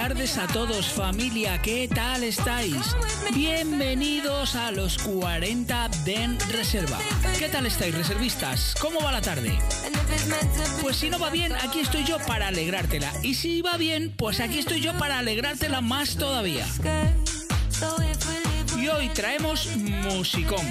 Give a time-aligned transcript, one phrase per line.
[0.00, 2.96] Tardes a todos familia, ¿qué tal estáis?
[3.34, 6.98] Bienvenidos a los 40 Den Reserva.
[7.38, 8.74] ¿Qué tal estáis reservistas?
[8.80, 9.58] ¿Cómo va la tarde?
[10.80, 13.12] Pues si no va bien, aquí estoy yo para alegrártela.
[13.22, 16.64] Y si va bien, pues aquí estoy yo para alegrártela más todavía.
[18.78, 20.64] Y hoy traemos musicón.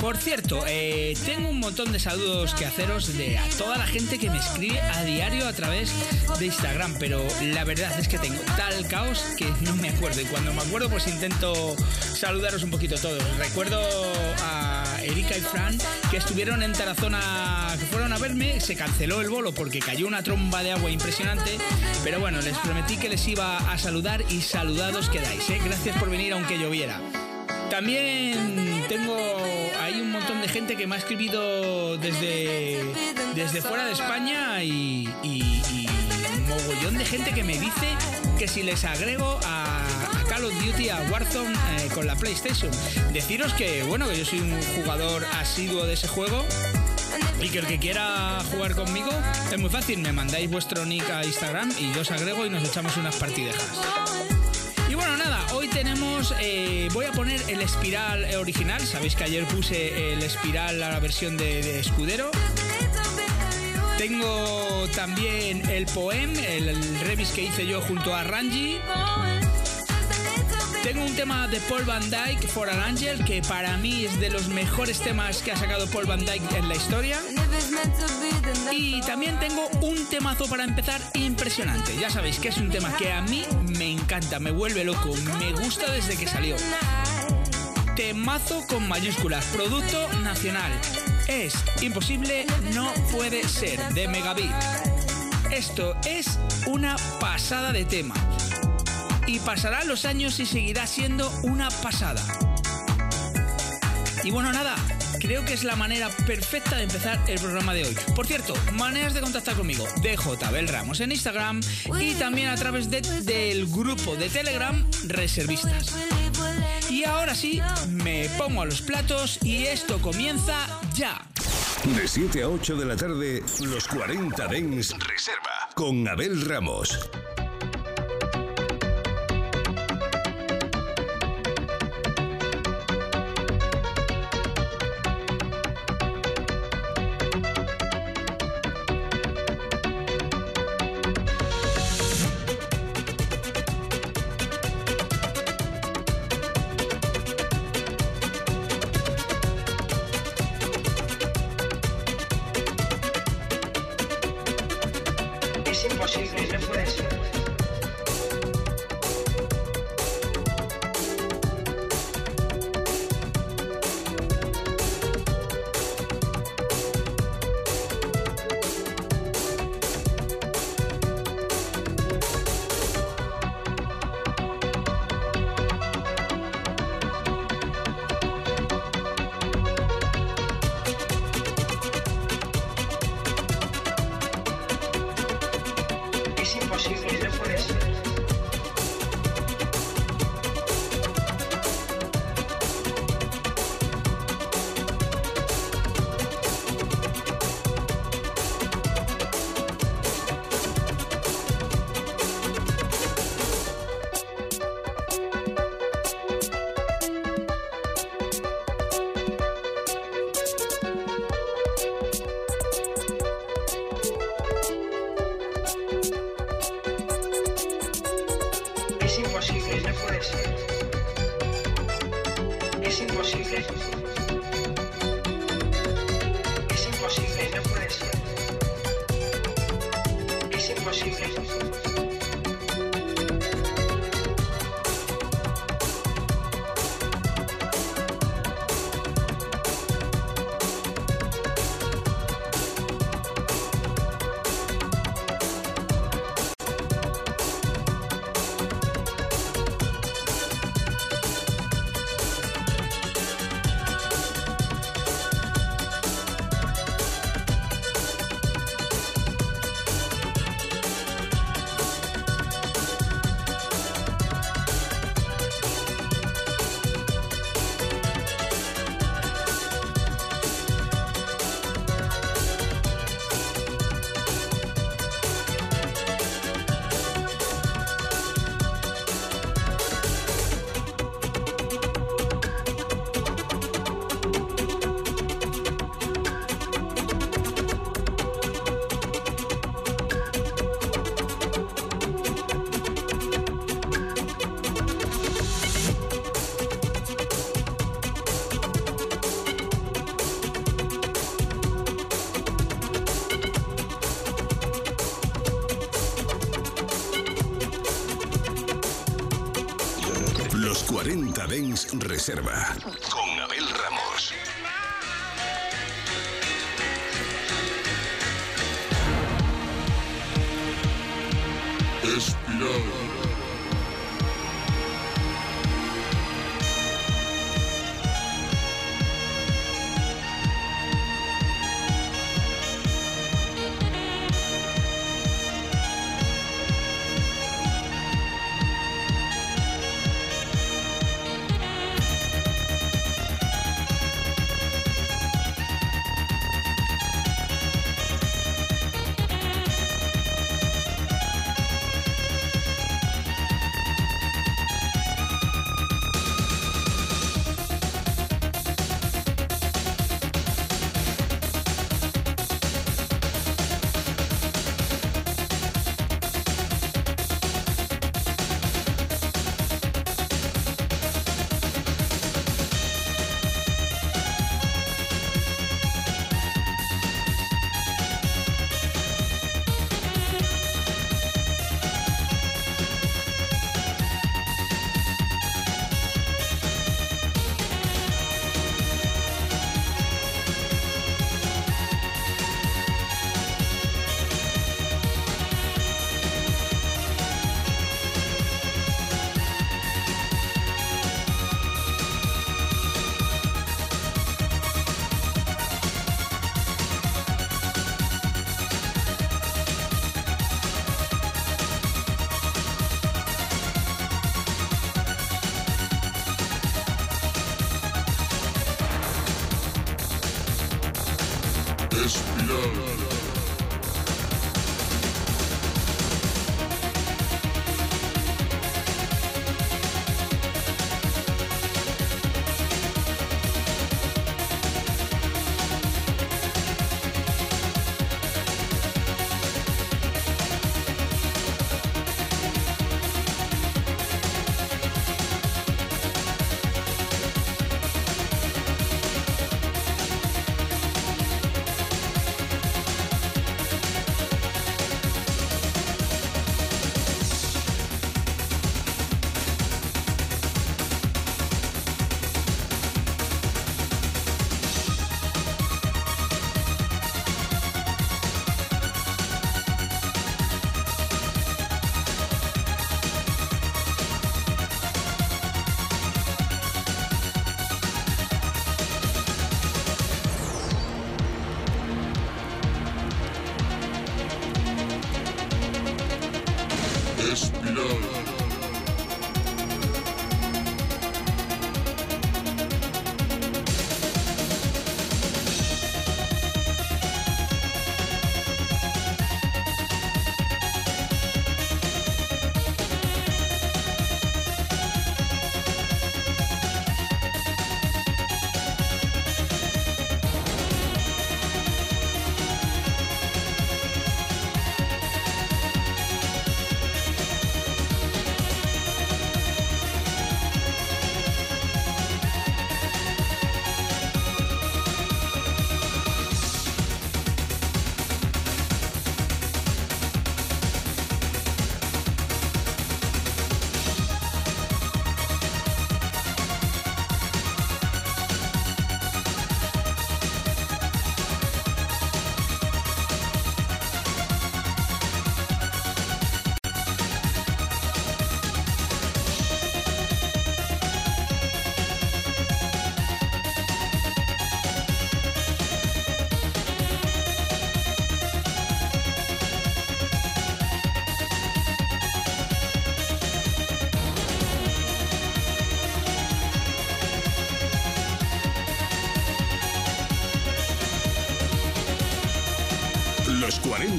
[0.00, 4.18] Por cierto, eh, tengo un montón de saludos que haceros de a toda la gente
[4.18, 5.92] que me escribe a diario a través
[6.38, 10.24] de Instagram, pero la verdad es que tengo tal caos que no me acuerdo y
[10.24, 11.76] cuando me acuerdo pues intento
[12.14, 13.22] saludaros un poquito todos.
[13.36, 13.78] Recuerdo
[14.42, 15.76] a Erika y Fran
[16.10, 20.22] que estuvieron en Tarazona, que fueron a verme, se canceló el bolo porque cayó una
[20.22, 21.58] tromba de agua impresionante,
[22.02, 25.60] pero bueno, les prometí que les iba a saludar y saludados quedáis, ¿eh?
[25.62, 26.98] Gracias por venir aunque lloviera.
[27.70, 29.16] También tengo
[30.20, 32.78] montón de gente que me ha escribido desde,
[33.34, 35.86] desde fuera de España y, y- y
[36.36, 37.88] un mogollón de gente que me dice
[38.38, 39.76] que si les agrego a,
[40.20, 42.70] a Call of Duty, a Warzone eh, con la PlayStation.
[43.12, 46.44] Deciros que, bueno, que yo soy un jugador asiduo de ese juego
[47.42, 49.10] y que el que quiera jugar conmigo
[49.50, 49.98] es muy fácil.
[50.00, 53.62] Me mandáis vuestro nick a Instagram y yo os agrego y nos echamos unas partidejas.
[55.00, 56.34] Bueno, nada, hoy tenemos.
[56.40, 58.86] eh, voy a poner el espiral original.
[58.86, 62.30] Sabéis que ayer puse el espiral a la versión de, de escudero.
[63.96, 68.78] Tengo también el poem, el, el remix que hice yo junto a Ranji.
[70.82, 74.28] Tengo un tema de Paul Van Dyke, For an Angel, que para mí es de
[74.28, 77.18] los mejores temas que ha sacado Paul Van Dyke en la historia.
[78.72, 81.96] Y también tengo un temazo para empezar impresionante.
[81.98, 83.44] Ya sabéis que es un tema que a mí
[83.78, 86.56] me encanta, me vuelve loco, me gusta desde que salió.
[87.96, 90.72] Temazo con mayúsculas, producto nacional.
[91.26, 94.52] Es imposible, no puede ser, de Megabit.
[95.50, 98.14] Esto es una pasada de tema.
[99.26, 102.22] Y pasarán los años y seguirá siendo una pasada.
[104.22, 104.76] Y bueno, nada,
[105.20, 107.96] creo que es la manera perfecta de empezar el programa de hoy.
[108.16, 109.86] Por cierto, maneras de contactar conmigo.
[110.02, 111.60] DJBel Ramos en Instagram
[112.00, 115.94] y también a través de- del grupo de Telegram Reservistas.
[116.88, 120.56] Y ahora sí, me pongo a los platos y esto comienza
[120.94, 121.20] ya.
[121.84, 125.68] De 7 a 8 de la tarde, los 40 Dens Reserva.
[125.74, 126.98] Con Abel Ramos.
[311.98, 312.76] Reserva.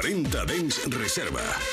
[0.00, 1.67] 40 Dens Reserva.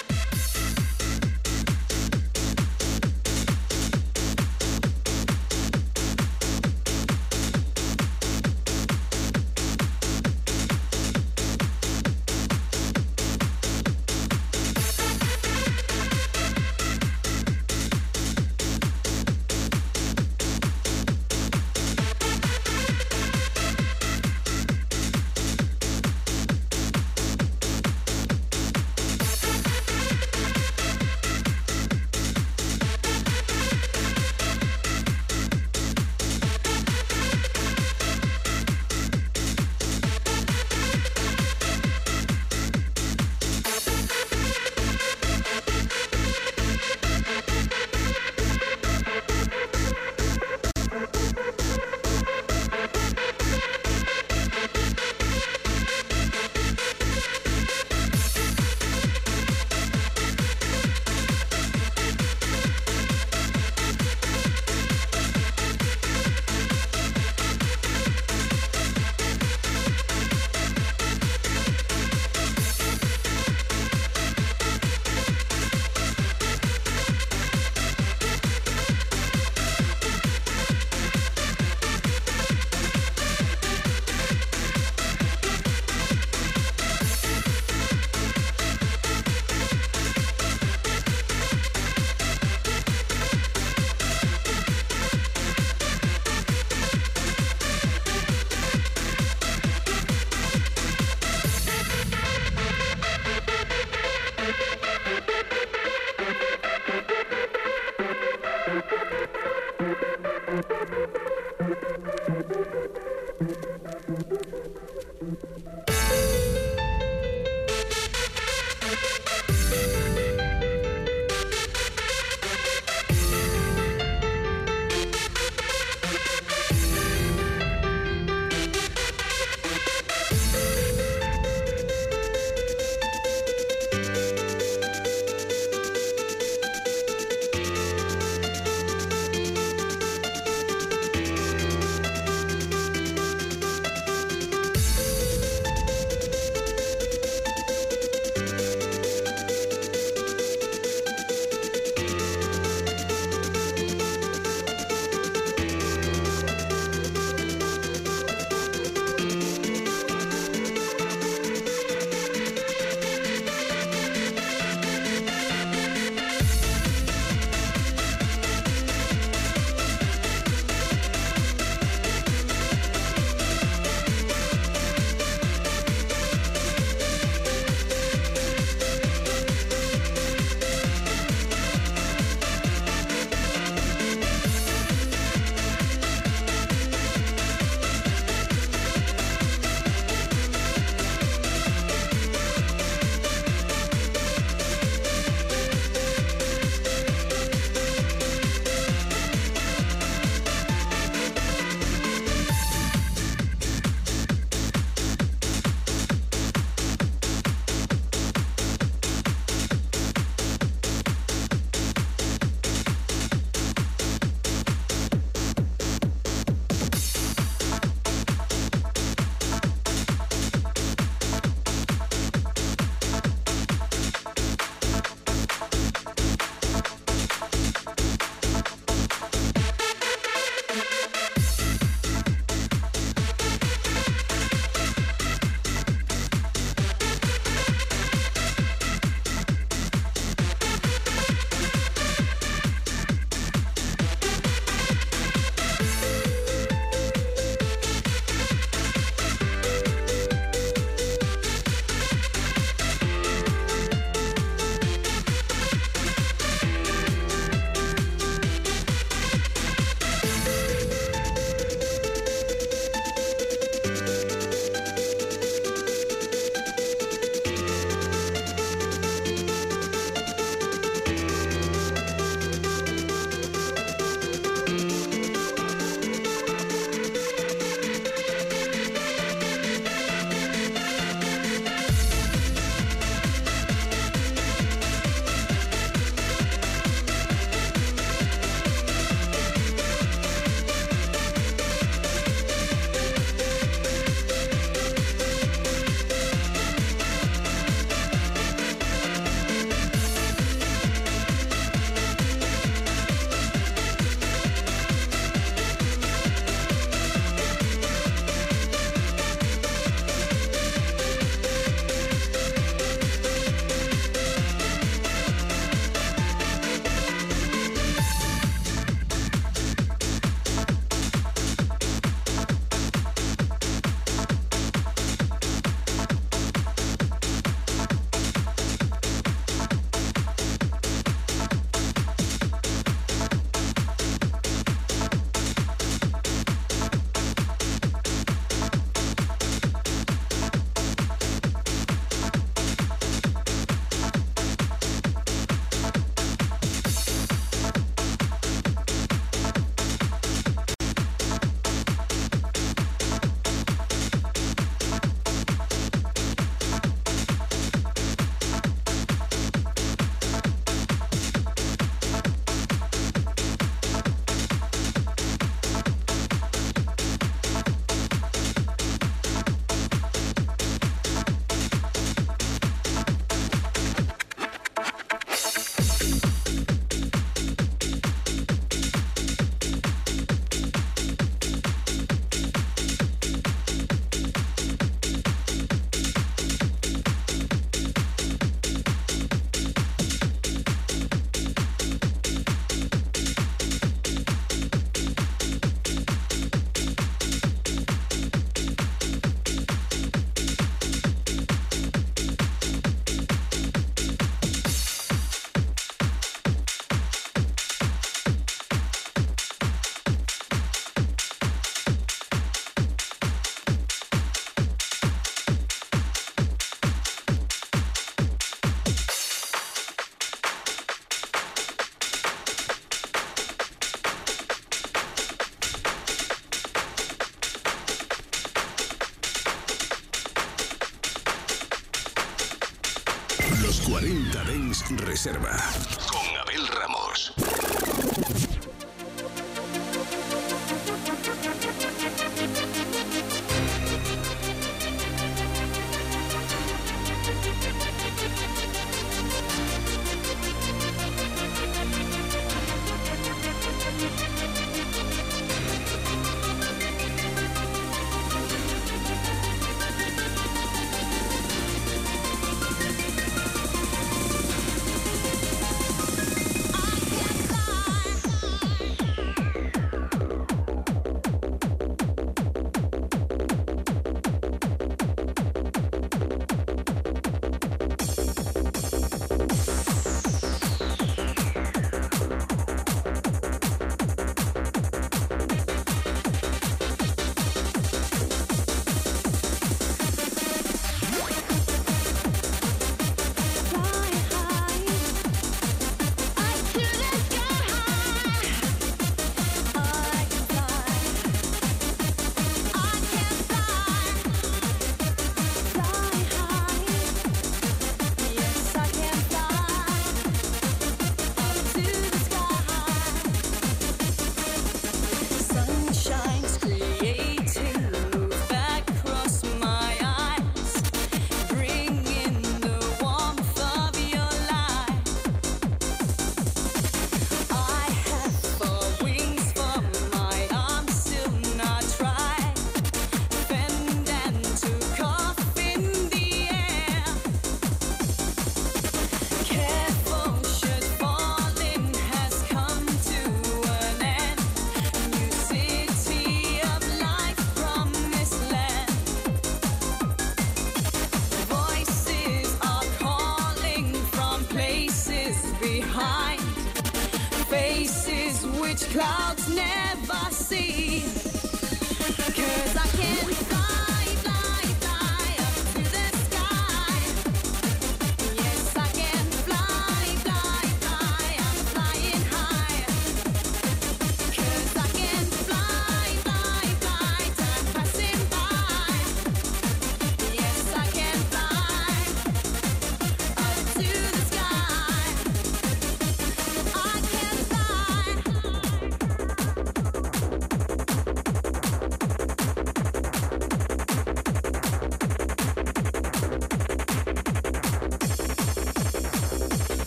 [435.26, 435.75] Reserva.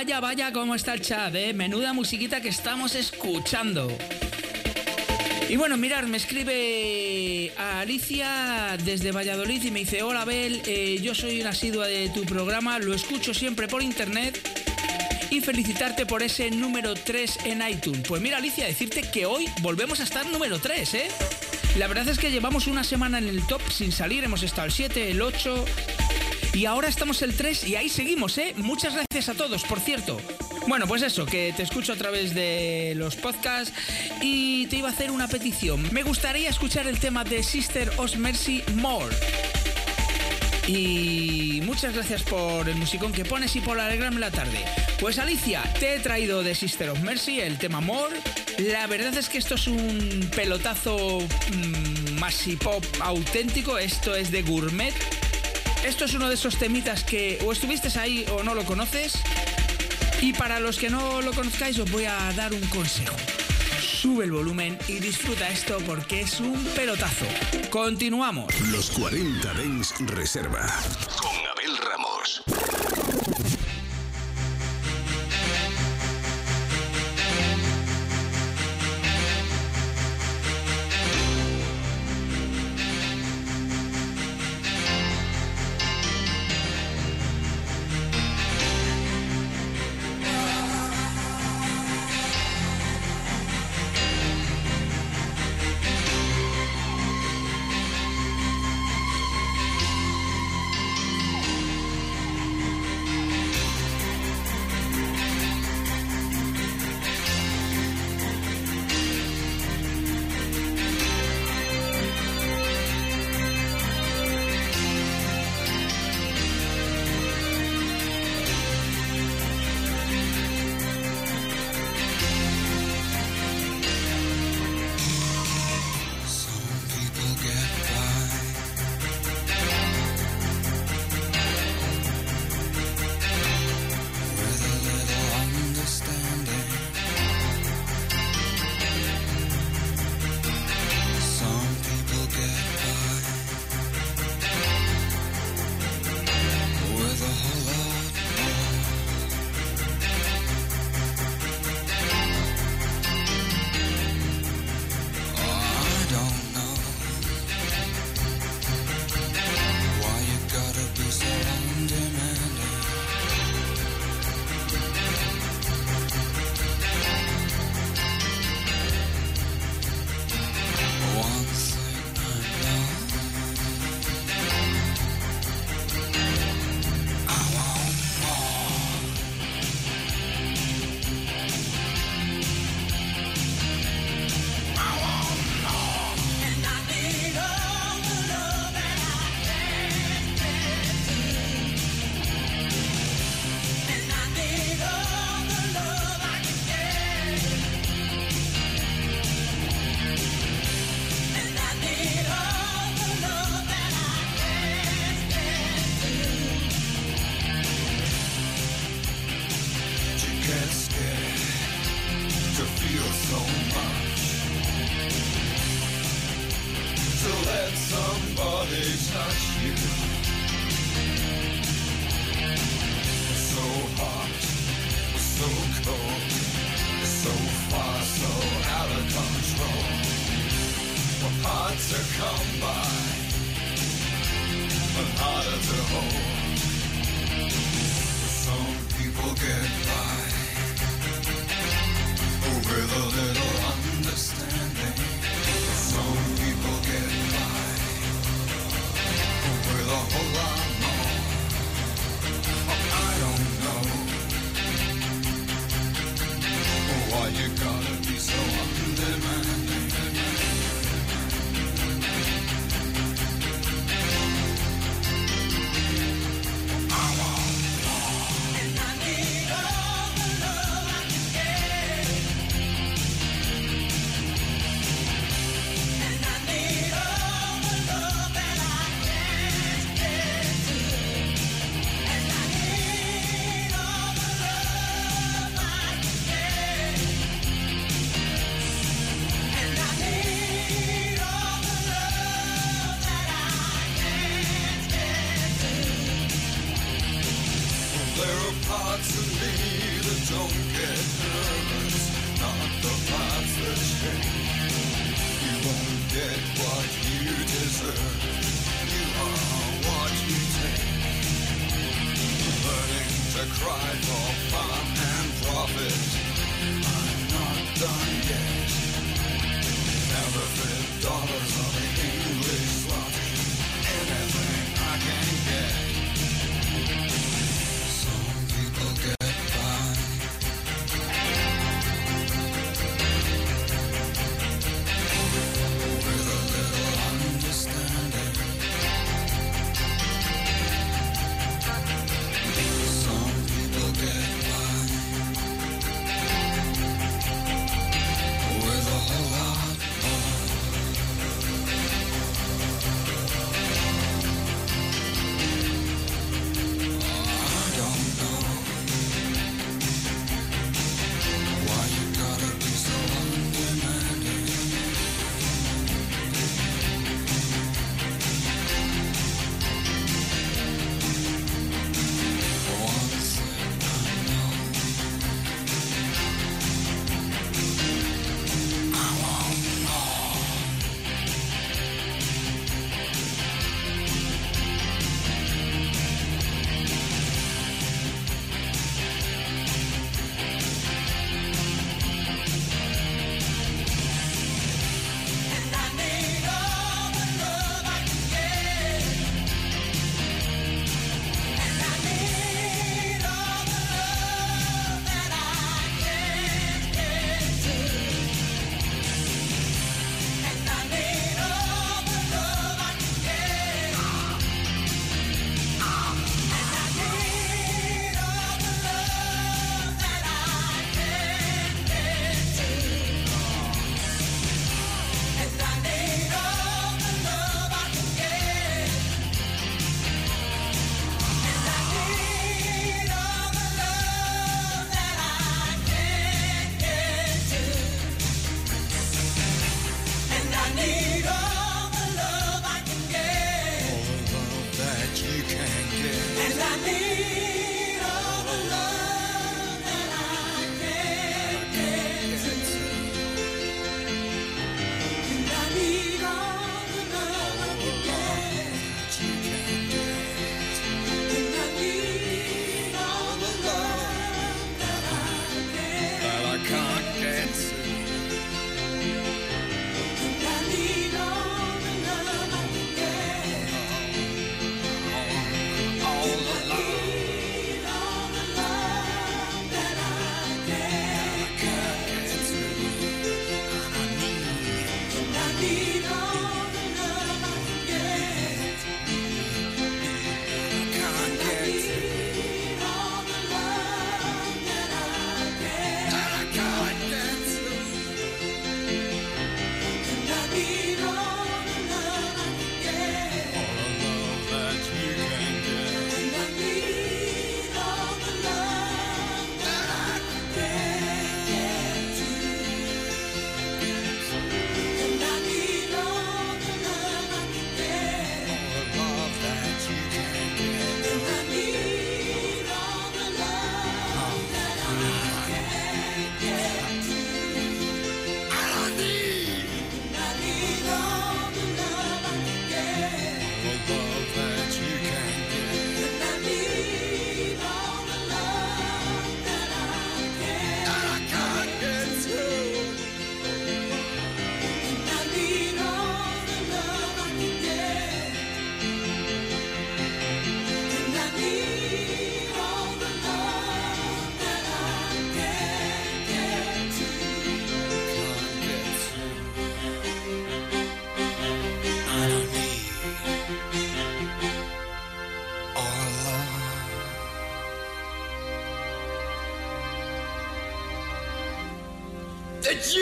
[0.00, 1.52] Vaya, vaya, cómo está el chat, ¿eh?
[1.52, 3.86] Menuda musiquita que estamos escuchando.
[5.46, 11.14] Y bueno, mirar, me escribe Alicia desde Valladolid y me dice, hola Abel, eh, yo
[11.14, 14.40] soy una asidua de tu programa, lo escucho siempre por internet
[15.28, 18.08] y felicitarte por ese número 3 en iTunes.
[18.08, 21.08] Pues mira Alicia, decirte que hoy volvemos a estar número 3, ¿eh?
[21.76, 24.72] La verdad es que llevamos una semana en el top sin salir, hemos estado el
[24.72, 25.64] 7, el 8
[26.52, 28.54] y ahora estamos el 3 y ahí seguimos, ¿eh?
[28.56, 30.20] Muchas gracias a todos, por cierto.
[30.66, 33.72] Bueno, pues eso, que te escucho a través de los podcasts
[34.20, 35.88] y te iba a hacer una petición.
[35.92, 39.14] Me gustaría escuchar el tema de Sister of Mercy More.
[40.66, 44.64] Y muchas gracias por el musicón que pones y por alegrarme la tarde.
[45.00, 48.16] Pues Alicia, te he traído de Sister of Mercy el tema More.
[48.58, 53.78] La verdad es que esto es un pelotazo mmm, masi pop auténtico.
[53.78, 54.94] Esto es de gourmet.
[55.84, 59.14] Esto es uno de esos temitas que o estuviste ahí o no lo conoces.
[60.20, 63.16] Y para los que no lo conozcáis os voy a dar un consejo.
[63.80, 67.24] Sube el volumen y disfruta esto porque es un pelotazo.
[67.70, 68.58] Continuamos.
[68.70, 70.66] Los 40 Dens Reserva.
[71.20, 72.42] Con Abel Ramos.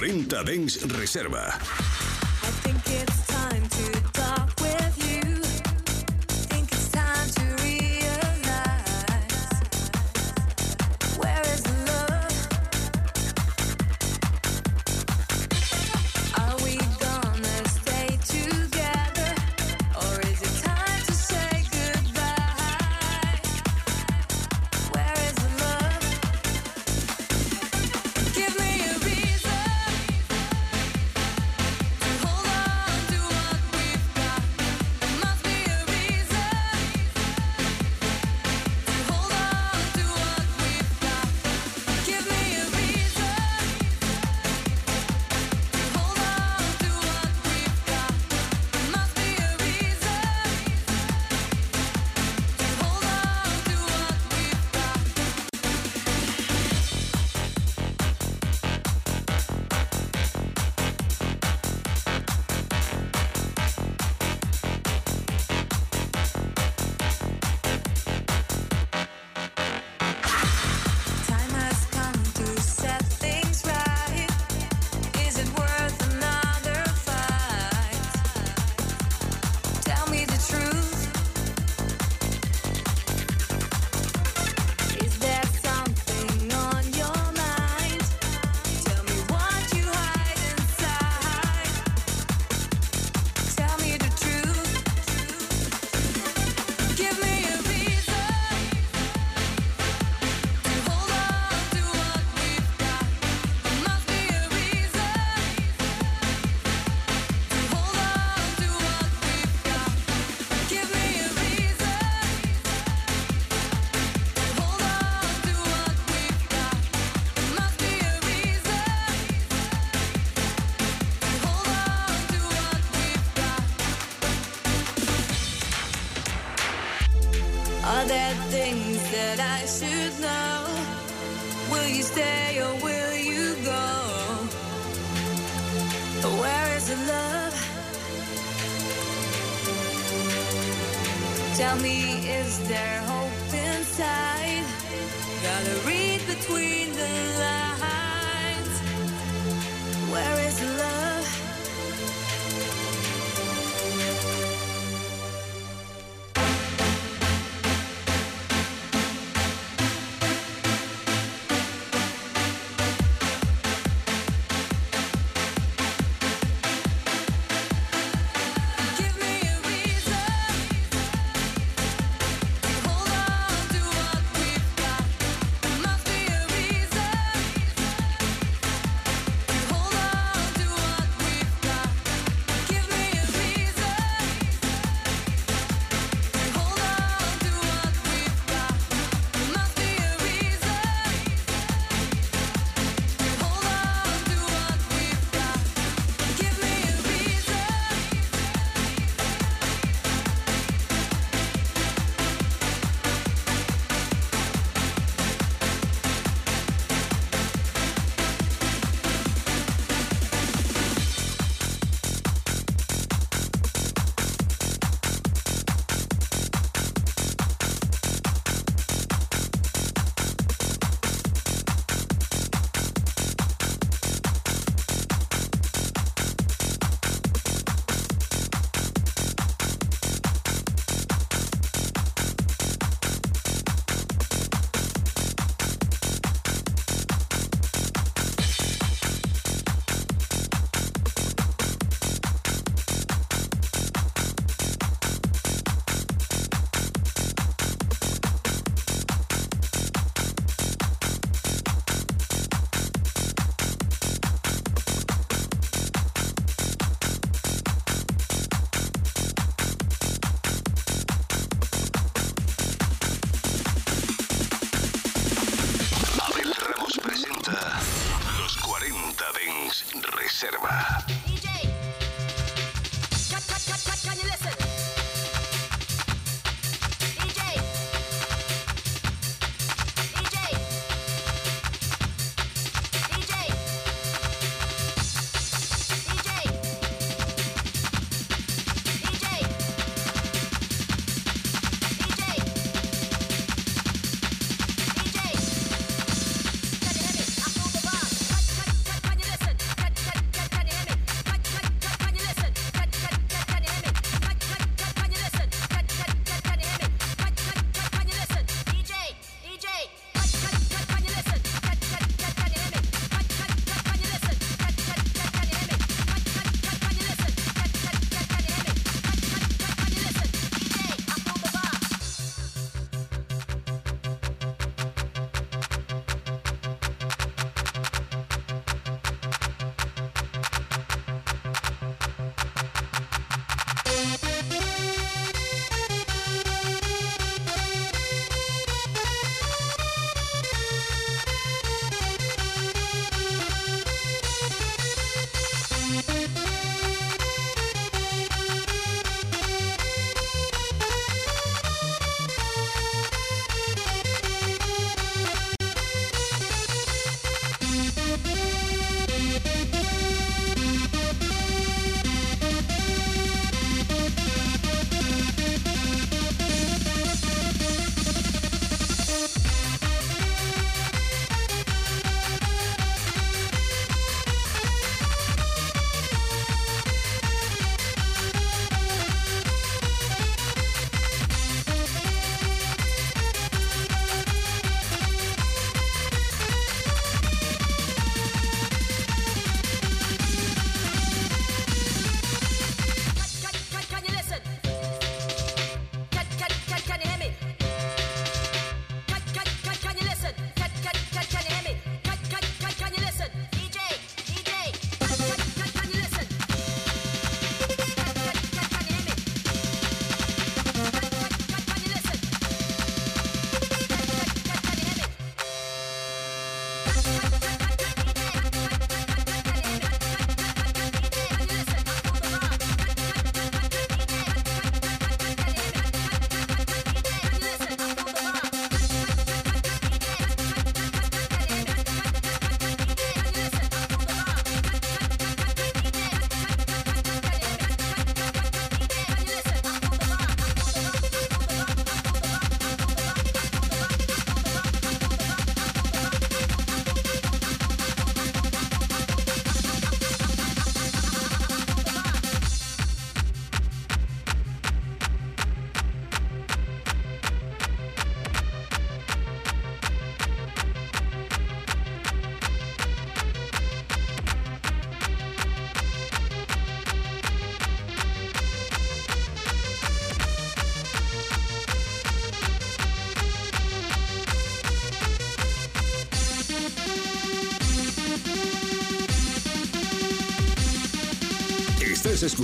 [0.00, 1.79] 40 Dens Reserva.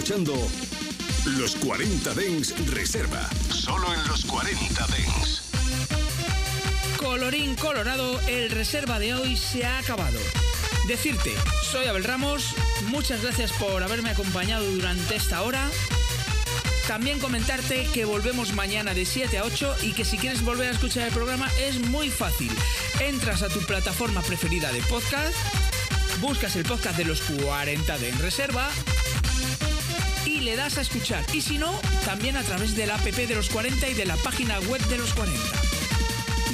[0.06, 0.34] Escuchando
[1.36, 3.28] Los 40 Dens Reserva.
[3.50, 5.42] Solo en los 40 Dens.
[6.96, 10.20] Colorín colorado, el reserva de hoy se ha acabado.
[10.86, 11.34] Decirte,
[11.72, 12.54] soy Abel Ramos,
[12.86, 15.68] muchas gracias por haberme acompañado durante esta hora.
[16.86, 20.72] También comentarte que volvemos mañana de 7 a 8 y que si quieres volver a
[20.72, 22.52] escuchar el programa es muy fácil.
[23.00, 25.34] Entras a tu plataforma preferida de podcast,
[26.20, 28.70] buscas el podcast de los 40 de En Reserva
[30.46, 31.24] le das a escuchar.
[31.32, 31.72] Y si no,
[32.04, 35.12] también a través del app de los 40 y de la página web de los
[35.12, 35.40] 40.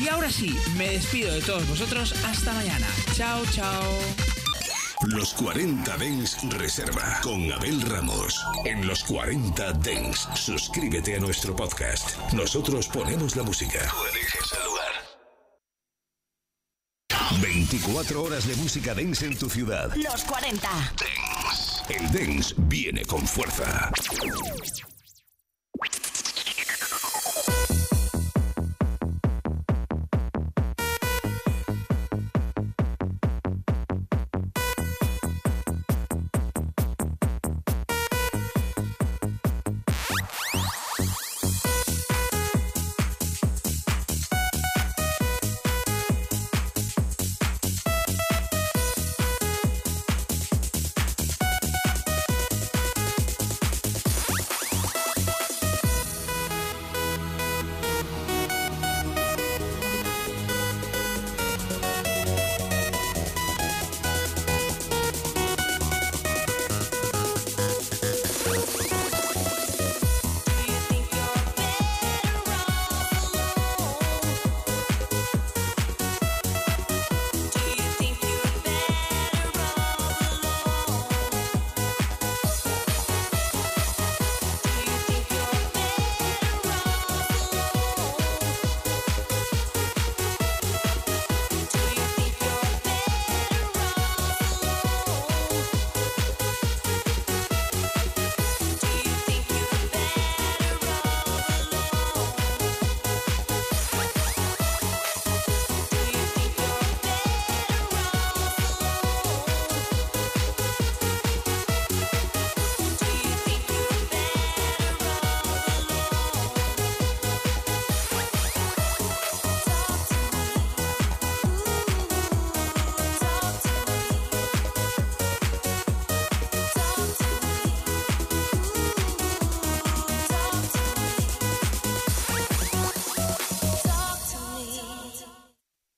[0.01, 2.14] Y ahora sí, me despido de todos vosotros.
[2.24, 2.86] Hasta mañana.
[3.14, 3.82] Chao, chao.
[5.09, 8.43] Los 40 Dens Reserva con Abel Ramos.
[8.64, 12.16] En los 40 Dens, suscríbete a nuestro podcast.
[12.32, 13.78] Nosotros ponemos la música.
[13.90, 14.93] Tú eliges el lugar.
[17.43, 19.95] 24 horas de música dance en tu ciudad.
[19.97, 20.68] Los 40.
[21.93, 23.90] El dance viene con fuerza.